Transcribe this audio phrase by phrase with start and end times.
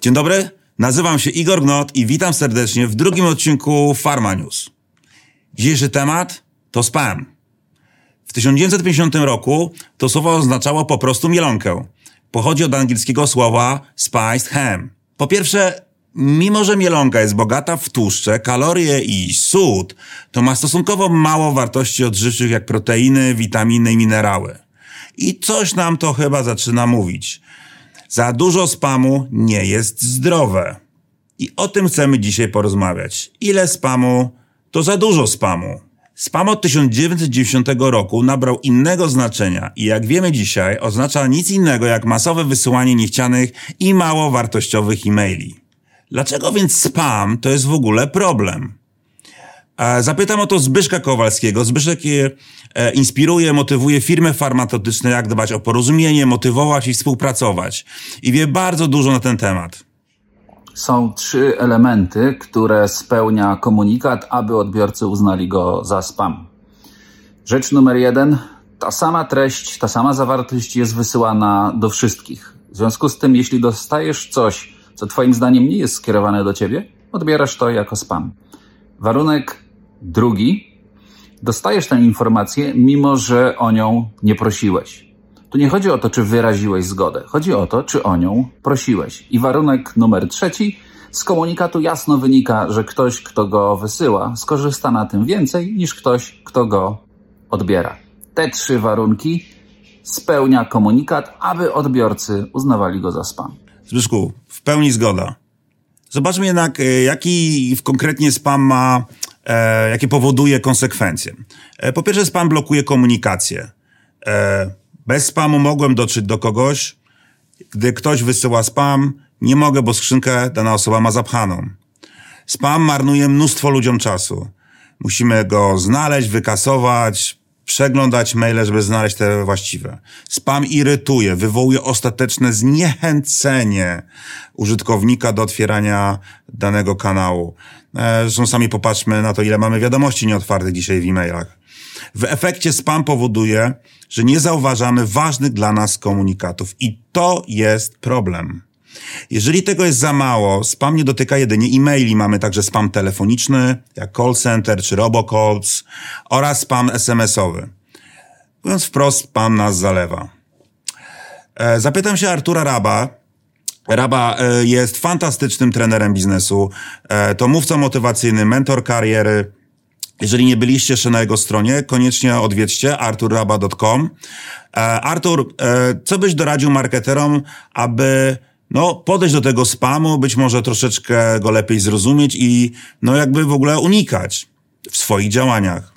[0.00, 4.70] Dzień dobry, nazywam się Igor Gnot i witam serdecznie w drugim odcinku Pharma News.
[5.54, 7.26] Dzisiejszy temat to spam.
[8.26, 11.84] W 1950 roku to słowo oznaczało po prostu mielonkę.
[12.30, 14.90] Pochodzi od angielskiego słowa spiced ham.
[15.16, 15.85] Po pierwsze,
[16.16, 19.94] mimo że mielonka jest bogata w tłuszcze, kalorie i sód,
[20.30, 24.58] to ma stosunkowo mało wartości odżywczych jak proteiny, witaminy i minerały.
[25.16, 27.40] I coś nam to chyba zaczyna mówić.
[28.08, 30.76] Za dużo spamu nie jest zdrowe.
[31.38, 33.30] I o tym chcemy dzisiaj porozmawiać.
[33.40, 34.30] Ile spamu
[34.70, 35.80] to za dużo spamu?
[36.14, 42.04] Spam od 1990 roku nabrał innego znaczenia i jak wiemy dzisiaj oznacza nic innego jak
[42.04, 45.65] masowe wysyłanie niechcianych i mało wartościowych e-maili.
[46.10, 48.72] Dlaczego więc spam to jest w ogóle problem?
[49.76, 51.64] E, Zapytam o to Zbyszka Kowalskiego.
[51.64, 52.00] Zbyszek
[52.74, 57.84] e, inspiruje, motywuje firmy farmaceutyczne, jak dbać o porozumienie, motywować i współpracować.
[58.22, 59.84] I wie bardzo dużo na ten temat.
[60.74, 66.46] Są trzy elementy, które spełnia komunikat, aby odbiorcy uznali go za spam.
[67.44, 68.38] Rzecz numer jeden.
[68.78, 72.56] Ta sama treść, ta sama zawartość jest wysyłana do wszystkich.
[72.72, 76.88] W związku z tym, jeśli dostajesz coś, co Twoim zdaniem nie jest skierowane do Ciebie,
[77.12, 78.32] odbierasz to jako spam.
[78.98, 79.62] Warunek
[80.02, 80.76] drugi.
[81.42, 85.06] Dostajesz tę informację, mimo że o nią nie prosiłeś.
[85.50, 87.22] Tu nie chodzi o to, czy wyraziłeś zgodę.
[87.26, 89.26] Chodzi o to, czy o nią prosiłeś.
[89.30, 90.78] I warunek numer trzeci.
[91.10, 96.42] Z komunikatu jasno wynika, że ktoś, kto go wysyła, skorzysta na tym więcej niż ktoś,
[96.44, 96.98] kto go
[97.50, 97.96] odbiera.
[98.34, 99.44] Te trzy warunki
[100.02, 103.65] spełnia komunikat, aby odbiorcy uznawali go za spam.
[103.86, 105.34] Zbyszku, w pełni zgoda.
[106.10, 109.04] Zobaczmy jednak, e, jaki konkretnie spam ma,
[109.44, 111.34] e, jakie powoduje konsekwencje.
[111.78, 113.70] E, po pierwsze, spam blokuje komunikację.
[114.26, 114.70] E,
[115.06, 116.96] bez spamu mogłem dotrzeć do kogoś.
[117.70, 121.68] Gdy ktoś wysyła spam, nie mogę, bo skrzynkę dana osoba ma zapchaną.
[122.46, 124.48] Spam marnuje mnóstwo ludziom czasu.
[125.00, 129.98] Musimy go znaleźć, wykasować, przeglądać maile, żeby znaleźć te właściwe.
[130.28, 134.02] Spam irytuje, wywołuje ostateczne zniechęcenie
[134.54, 136.18] użytkownika do otwierania
[136.54, 137.54] danego kanału.
[137.96, 141.58] E, Zresztą sami popatrzmy na to, ile mamy wiadomości nieotwartych dzisiaj w e-mailach.
[142.14, 143.74] W efekcie spam powoduje,
[144.08, 148.62] że nie zauważamy ważnych dla nas komunikatów i to jest problem.
[149.30, 152.16] Jeżeli tego jest za mało, spam nie dotyka jedynie e-maili.
[152.16, 155.84] Mamy także spam telefoniczny, jak call center czy robocalls
[156.30, 157.68] oraz spam SMS-owy.
[158.64, 160.28] Mówiąc wprost, spam nas zalewa.
[161.54, 163.08] E, Zapytam się Artura Raba.
[163.88, 166.70] Raba e, jest fantastycznym trenerem biznesu.
[167.08, 169.52] E, To mówca motywacyjny, mentor kariery.
[170.20, 174.10] Jeżeli nie byliście jeszcze na jego stronie, koniecznie odwiedźcie arturraba.com.
[174.76, 175.54] E, Artur,
[176.04, 177.42] co byś doradził marketerom,
[177.74, 178.36] aby
[178.70, 182.72] no, podejść do tego spamu, być może troszeczkę go lepiej zrozumieć i
[183.02, 184.48] no jakby w ogóle unikać
[184.90, 185.92] w swoich działaniach?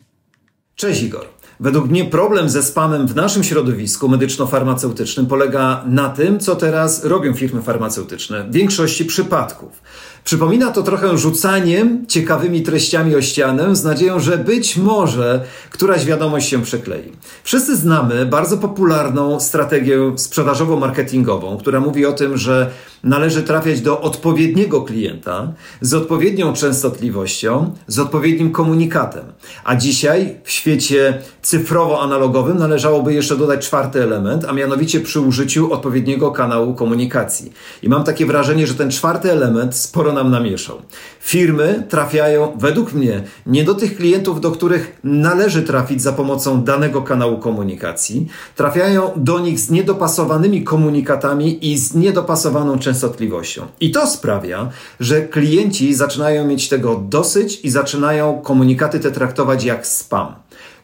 [0.76, 1.39] Cześć Igor.
[1.62, 7.34] Według mnie problem ze spamem w naszym środowisku medyczno-farmaceutycznym polega na tym, co teraz robią
[7.34, 9.82] firmy farmaceutyczne w większości przypadków.
[10.24, 16.50] Przypomina to trochę rzucaniem ciekawymi treściami o ścianę z nadzieją, że być może któraś wiadomość
[16.50, 17.12] się przyklei.
[17.44, 22.70] Wszyscy znamy bardzo popularną strategię sprzedażowo-marketingową, która mówi o tym, że
[23.04, 29.26] należy trafiać do odpowiedniego klienta z odpowiednią częstotliwością, z odpowiednim komunikatem.
[29.64, 36.32] A dzisiaj w świecie cyfrowo-analogowym należałoby jeszcze dodać czwarty element, a mianowicie przy użyciu odpowiedniego
[36.32, 37.54] kanału komunikacji.
[37.84, 40.82] I mam takie wrażenie, że ten czwarty element sporo nam namieszał.
[41.20, 47.02] Firmy trafiają, według mnie, nie do tych klientów, do których należy trafić za pomocą danego
[47.02, 48.28] kanału komunikacji.
[48.56, 53.66] Trafiają do nich z niedopasowanymi komunikatami i z niedopasowaną częstotliwością.
[53.80, 59.88] I to sprawia, że klienci zaczynają mieć tego dosyć i zaczynają komunikaty te traktować jak
[59.88, 60.36] spam.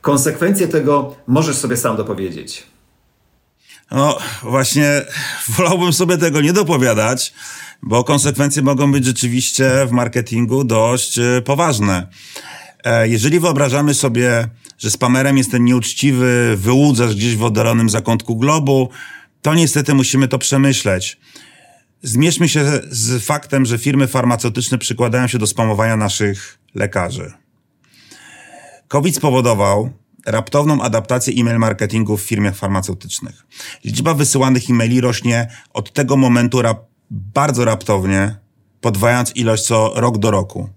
[0.06, 2.63] Konsekwencje tego możesz sobie sam dopowiedzieć.
[3.92, 5.02] No właśnie,
[5.48, 7.34] wolałbym sobie tego nie dopowiadać,
[7.81, 12.07] bo konsekwencje mogą być rzeczywiście w marketingu dość e, poważne.
[12.84, 14.48] E, Jeżeli wyobrażamy sobie,
[14.78, 18.90] że spamerem jest ten nieuczciwy wyłudzacz gdzieś w oddalonym zakątku globu,
[19.42, 21.18] to niestety musimy to przemyśleć.
[22.04, 27.44] Zmierzmy się z faktem, że firmy farmaceutyczne przykładają się do spamowania naszych lekarzy.
[28.88, 29.90] COVID spowodował
[30.26, 33.46] raptowną adaptację e-mail marketingu w firmach farmaceutycznych.
[33.84, 38.36] Liczba wysyłanych e-maili rośnie od tego momentu rap bardzo raptownie,
[38.82, 40.70] podwajając ilość co rok do roku.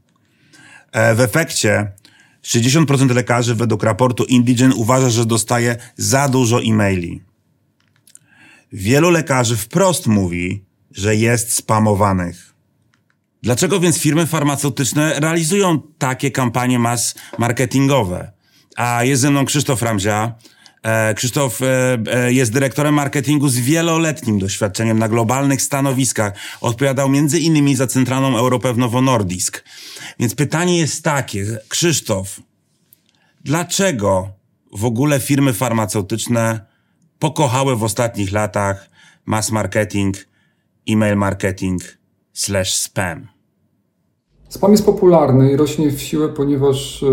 [0.93, 1.93] E, W efekcie
[2.45, 7.23] 60% lekarzy według raportu Indigen uważa, że dostaje za dużo e-maili.
[8.73, 12.48] Wielu lekarzy wprost mówi, że jest spamowanych.
[13.43, 18.33] Dlaczego więc firmy farmaceutyczne realizują takie kampanie mas marketingowe?
[18.77, 20.35] A jest ze mną Krzysztof Ramzia.
[20.83, 26.33] E, Krzysztof e, e, jest dyrektorem marketingu z wieloletnim doświadczeniem na globalnych stanowiskach.
[26.61, 29.65] Odpowiadał między innymi za Centralną Europę w Nowo Nordisk.
[30.19, 32.41] Więc pytanie jest takie, Krzysztof,
[33.45, 34.29] dlaczego
[34.73, 36.61] w ogóle firmy farmaceutyczne
[37.19, 38.91] pokochały w ostatnich latach
[39.27, 40.17] mass marketing,
[40.89, 41.98] e-mail marketing
[42.39, 43.27] slash spam?
[44.49, 47.05] Spam jest popularny i rośnie w siłę, ponieważ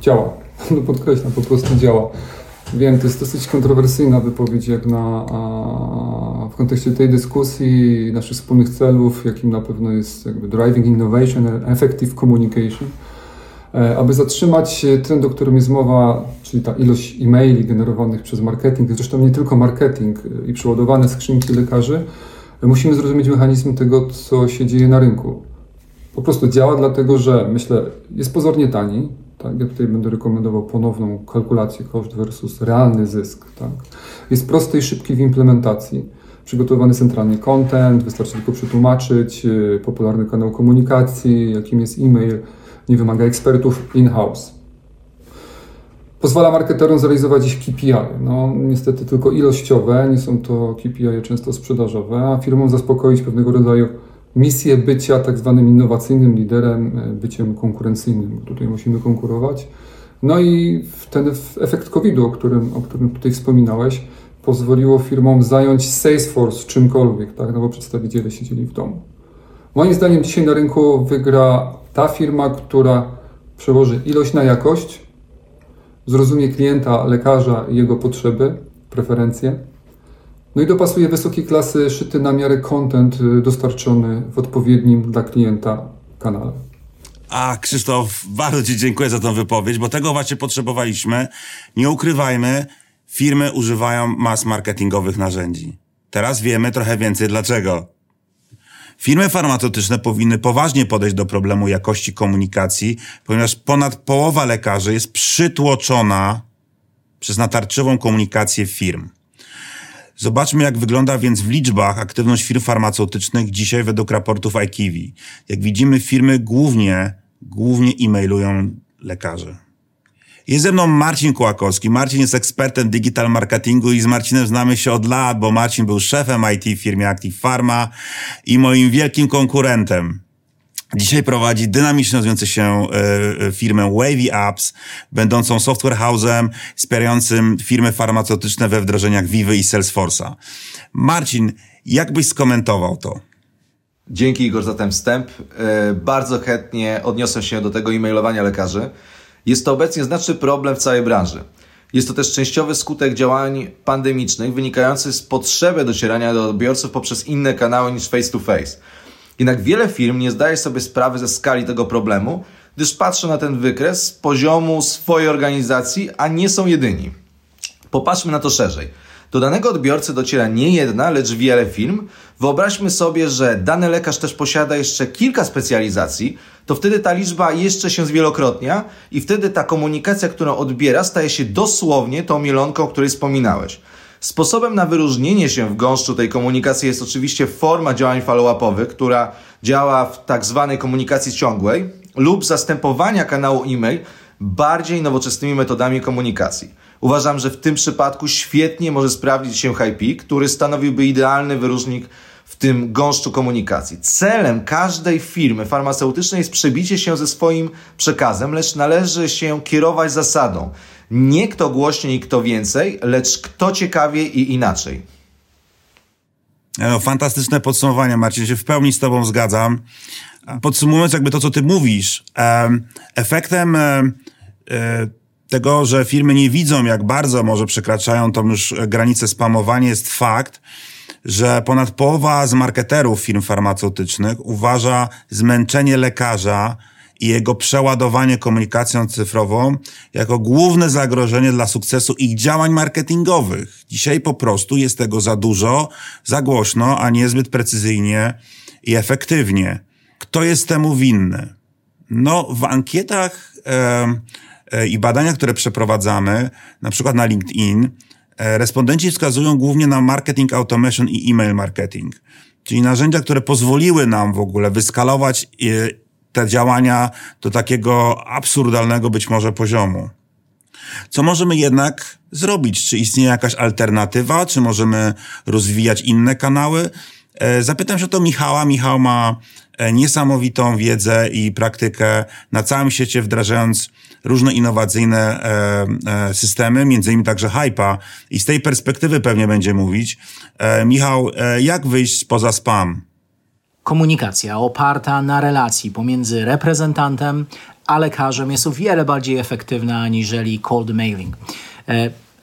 [0.00, 0.32] działa.
[0.70, 2.10] No podkreślam, po prostu działa.
[2.74, 8.68] Wiem, to jest dosyć kontrowersyjna wypowiedź jak na, a, w kontekście tej dyskusji, naszych wspólnych
[8.68, 12.88] celów, jakim na pewno jest jakby driving innovation and effective communication.
[13.74, 18.90] E, aby zatrzymać trend, o którym jest mowa, czyli ta ilość e-maili generowanych przez marketing,
[18.92, 22.04] zresztą nie tylko marketing i przeładowane skrzynki lekarzy,
[22.62, 25.42] musimy zrozumieć mechanizm tego, co się dzieje na rynku.
[26.14, 29.08] Po prostu działa dlatego, że myślę, jest pozornie tani,
[29.38, 29.60] tak?
[29.60, 33.46] Ja tutaj będę rekomendował ponowną kalkulację koszt versus realny zysk.
[33.58, 33.70] Tak?
[34.30, 36.04] Jest prosty i szybki w implementacji.
[36.44, 42.38] Przygotowany centralnie content, wystarczy tylko przetłumaczyć, y, popularny kanał komunikacji, jakim jest e-mail,
[42.88, 44.55] nie wymaga ekspertów in-house.
[46.20, 47.94] Pozwala marketerom zrealizować ich KPI.
[48.20, 53.88] No, niestety tylko ilościowe, nie są to KPI często sprzedażowe, a firmom zaspokoić pewnego rodzaju
[54.36, 59.68] misję bycia tak zwanym innowacyjnym liderem, e, byciem konkurencyjnym, tutaj musimy konkurować.
[60.22, 61.30] No i ten
[61.60, 64.04] efekt COVID-u, o którym, o którym tutaj wspominałeś,
[64.42, 67.54] pozwoliło firmom zająć Salesforce czymkolwiek, tak?
[67.54, 69.02] no bo przedstawiciele siedzieli w domu.
[69.74, 73.06] Moim zdaniem dzisiaj na rynku wygra ta firma, która
[73.56, 75.05] przełoży ilość na jakość,
[76.06, 78.56] zrozumie klienta, lekarza i jego potrzeby,
[78.90, 79.58] preferencje,
[80.56, 85.88] no i dopasuje wysokiej klasy szyty na miarę content y, dostarczony w odpowiednim dla klienta
[86.18, 86.52] kanale.
[87.28, 91.28] A Krzysztof, bardzo Ci dziękuję za tę wypowiedź, bo tego właśnie potrzebowaliśmy.
[91.76, 92.66] Nie ukrywajmy,
[93.06, 95.78] firmy używają mas marketingowych narzędzi.
[96.10, 97.95] Teraz wiemy trochę więcej dlaczego.
[98.98, 106.42] Firmy farmaceutyczne powinny poważnie podejść do problemu jakości komunikacji, ponieważ ponad połowa lekarzy jest przytłoczona
[107.20, 109.08] przez natarczywą komunikację firm.
[110.16, 115.14] Zobaczmy, jak wygląda więc w liczbach aktywność firm farmaceutycznych dzisiaj według raportów IKIVI.
[115.48, 119.65] Jak widzimy, firmy głównie, głównie e-mailują lekarzy.
[120.46, 121.90] Jest ze mną Marcin Kłakowski.
[121.90, 126.00] Marcin jest ekspertem digital marketingu i z Marcinem znamy się od lat, bo Marcin był
[126.00, 127.88] szefem IT w firmie Active Pharma
[128.46, 130.20] i moim wielkim konkurentem.
[130.96, 132.86] Dzisiaj prowadzi dynamicznie rozwijającą się
[133.48, 134.72] y, firmę Wavy Apps,
[135.12, 140.34] będącą software house'em wspierającym firmy farmaceutyczne we wdrożeniach Vivy i Salesforce'a.
[140.92, 141.52] Marcin,
[141.86, 143.20] jak byś skomentował to?
[144.10, 145.30] Dzięki Igor za ten wstęp.
[145.30, 148.90] Y, bardzo chętnie odniosę się do tego e-mailowania lekarzy.
[149.46, 151.44] Jest to obecnie znaczny problem w całej branży.
[151.92, 157.54] Jest to też częściowy skutek działań pandemicznych wynikający z potrzeby docierania do odbiorców poprzez inne
[157.54, 158.76] kanały niż face to face.
[159.38, 162.44] Jednak wiele firm nie zdaje sobie sprawy ze skali tego problemu,
[162.76, 167.10] gdyż patrzą na ten wykres z poziomu swojej organizacji, a nie są jedyni.
[167.90, 168.88] Popatrzmy na to szerzej.
[169.30, 172.08] Do danego odbiorcy dociera nie jedna, lecz wiele firm.
[172.40, 177.90] Wyobraźmy sobie, że dany lekarz też posiada jeszcze kilka specjalizacji, to wtedy ta liczba jeszcze
[177.90, 183.10] się zwielokrotnia i wtedy ta komunikacja, którą odbiera, staje się dosłownie tą mielonką, o której
[183.10, 183.80] wspominałeś.
[184.20, 190.04] Sposobem na wyróżnienie się w gąszczu tej komunikacji jest oczywiście forma działań follow-upowych, która działa
[190.04, 193.98] w tak zwanej komunikacji ciągłej lub zastępowania kanału e-mail
[194.40, 196.74] bardziej nowoczesnymi metodami komunikacji.
[197.00, 202.08] Uważam, że w tym przypadku świetnie może sprawdzić się HiPeak, który stanowiłby idealny wyróżnik
[202.44, 203.98] w tym gąszczu komunikacji.
[204.00, 210.70] Celem każdej firmy farmaceutycznej jest przebicie się ze swoim przekazem, lecz należy się kierować zasadą
[211.10, 215.02] nie kto głośniej, kto więcej, lecz kto ciekawiej i inaczej.
[216.78, 219.80] No, fantastyczne podsumowanie, Marcin, się w pełni z Tobą zgadzam.
[220.62, 222.24] Podsumowując jakby to, co Ty mówisz,
[223.14, 224.02] efektem e,
[225.48, 230.60] tego, że firmy nie widzą, jak bardzo może przekraczają tą już granicę spamowania, jest fakt,
[231.24, 236.76] że ponad połowa z marketerów firm farmaceutycznych uważa zmęczenie lekarza
[237.20, 239.76] i jego przeładowanie komunikacją cyfrową
[240.14, 243.84] jako główne zagrożenie dla sukcesu ich działań marketingowych.
[243.88, 245.88] Dzisiaj po prostu jest tego za dużo,
[246.24, 248.34] za głośno, a niezbyt precyzyjnie
[248.82, 249.80] i efektywnie.
[250.18, 251.54] Kto jest temu winny?
[252.10, 253.52] No, w ankietach
[254.88, 256.50] i badaniach, które przeprowadzamy,
[256.82, 257.88] na przykład na LinkedIn,
[258.36, 262.22] e, respondenci wskazują głównie na marketing automation i email marketing,
[262.64, 265.46] czyli narzędzia, które pozwoliły nam w ogóle wyskalować e,
[266.32, 270.10] te działania do takiego absurdalnego być może poziomu.
[271.10, 272.88] Co możemy jednak zrobić?
[272.88, 274.46] Czy istnieje jakaś alternatywa?
[274.46, 275.14] Czy możemy
[275.46, 276.90] rozwijać inne kanały?
[277.34, 278.64] E, zapytam się o to Michała.
[278.64, 279.36] Michał ma
[279.78, 283.90] e, niesamowitą wiedzę i praktykę na całym świecie, wdrażając
[284.26, 285.42] różne innowacyjne
[286.28, 287.98] e, systemy, między innymi także Hypa.
[288.30, 290.18] I z tej perspektywy pewnie będzie mówić.
[290.86, 291.30] Michał,
[291.60, 293.02] jak wyjść poza spam?
[293.82, 297.46] Komunikacja oparta na relacji pomiędzy reprezentantem
[297.86, 301.36] a lekarzem jest o wiele bardziej efektywna aniżeli cold mailing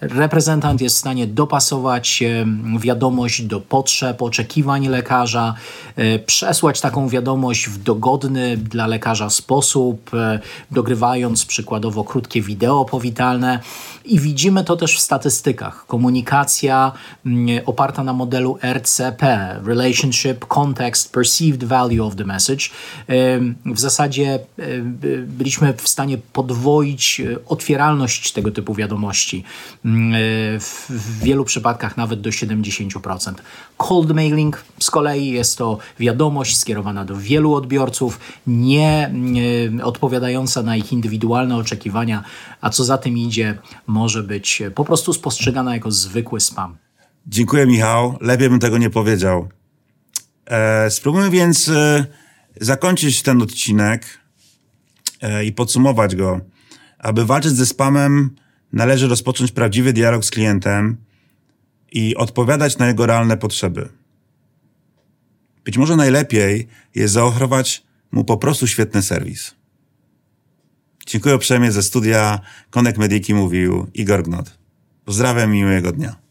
[0.10, 2.24] reprezentant jest w stanie dopasować
[2.80, 5.54] wiadomość do potrzeb, oczekiwań lekarza,
[5.96, 10.40] e, przesłać taką wiadomość w dogodny dla lekarza sposób, e,
[10.72, 13.60] dogrywając przykładowo krótkie wideo powitalne.
[14.06, 15.86] I widzimy to też w statystykach.
[15.86, 16.92] Komunikacja
[17.66, 22.66] oparta na modelu RCP, Relationship, Context, Perceived Value of the Message.
[23.66, 24.40] W zasadzie
[25.28, 29.44] byliśmy w stanie podwoić e, otwieralność tego typu wiadomości.
[29.94, 33.34] E, w wielu przypadkach nawet do 70%.
[33.78, 39.14] Cold mailing z kolei jest to wiadomość skierowana do wielu odbiorców, nie
[39.84, 42.24] odpowiadająca na ich indywidualne oczekiwania,
[42.62, 43.58] a co za tym idzie,
[43.88, 46.78] może być po prostu spostrzegana jako zwykły spam.
[47.28, 48.18] Dziękuję, Michał.
[48.22, 49.50] Lepiej bym tego nie powiedział.
[50.46, 52.06] E, spróbujmy więc e,
[52.62, 54.06] zakończyć ten odcinek
[55.22, 56.40] e, i podsumować go.
[57.00, 58.36] Aby walczyć ze spamem,
[58.74, 60.98] należy rozpocząć prawdziwy dialog z klientem
[61.92, 63.90] i odpowiadać na jego realne potrzeby.
[65.66, 69.56] Być może najlepiej jest zaoferować mu po prostu świetny serwis.
[71.06, 72.40] Dziękuję uprzejmie ze studia
[72.70, 74.58] Konek Mediki mówił Igor Gnot.
[75.06, 76.23] Pozdrawiam i miłego dnia.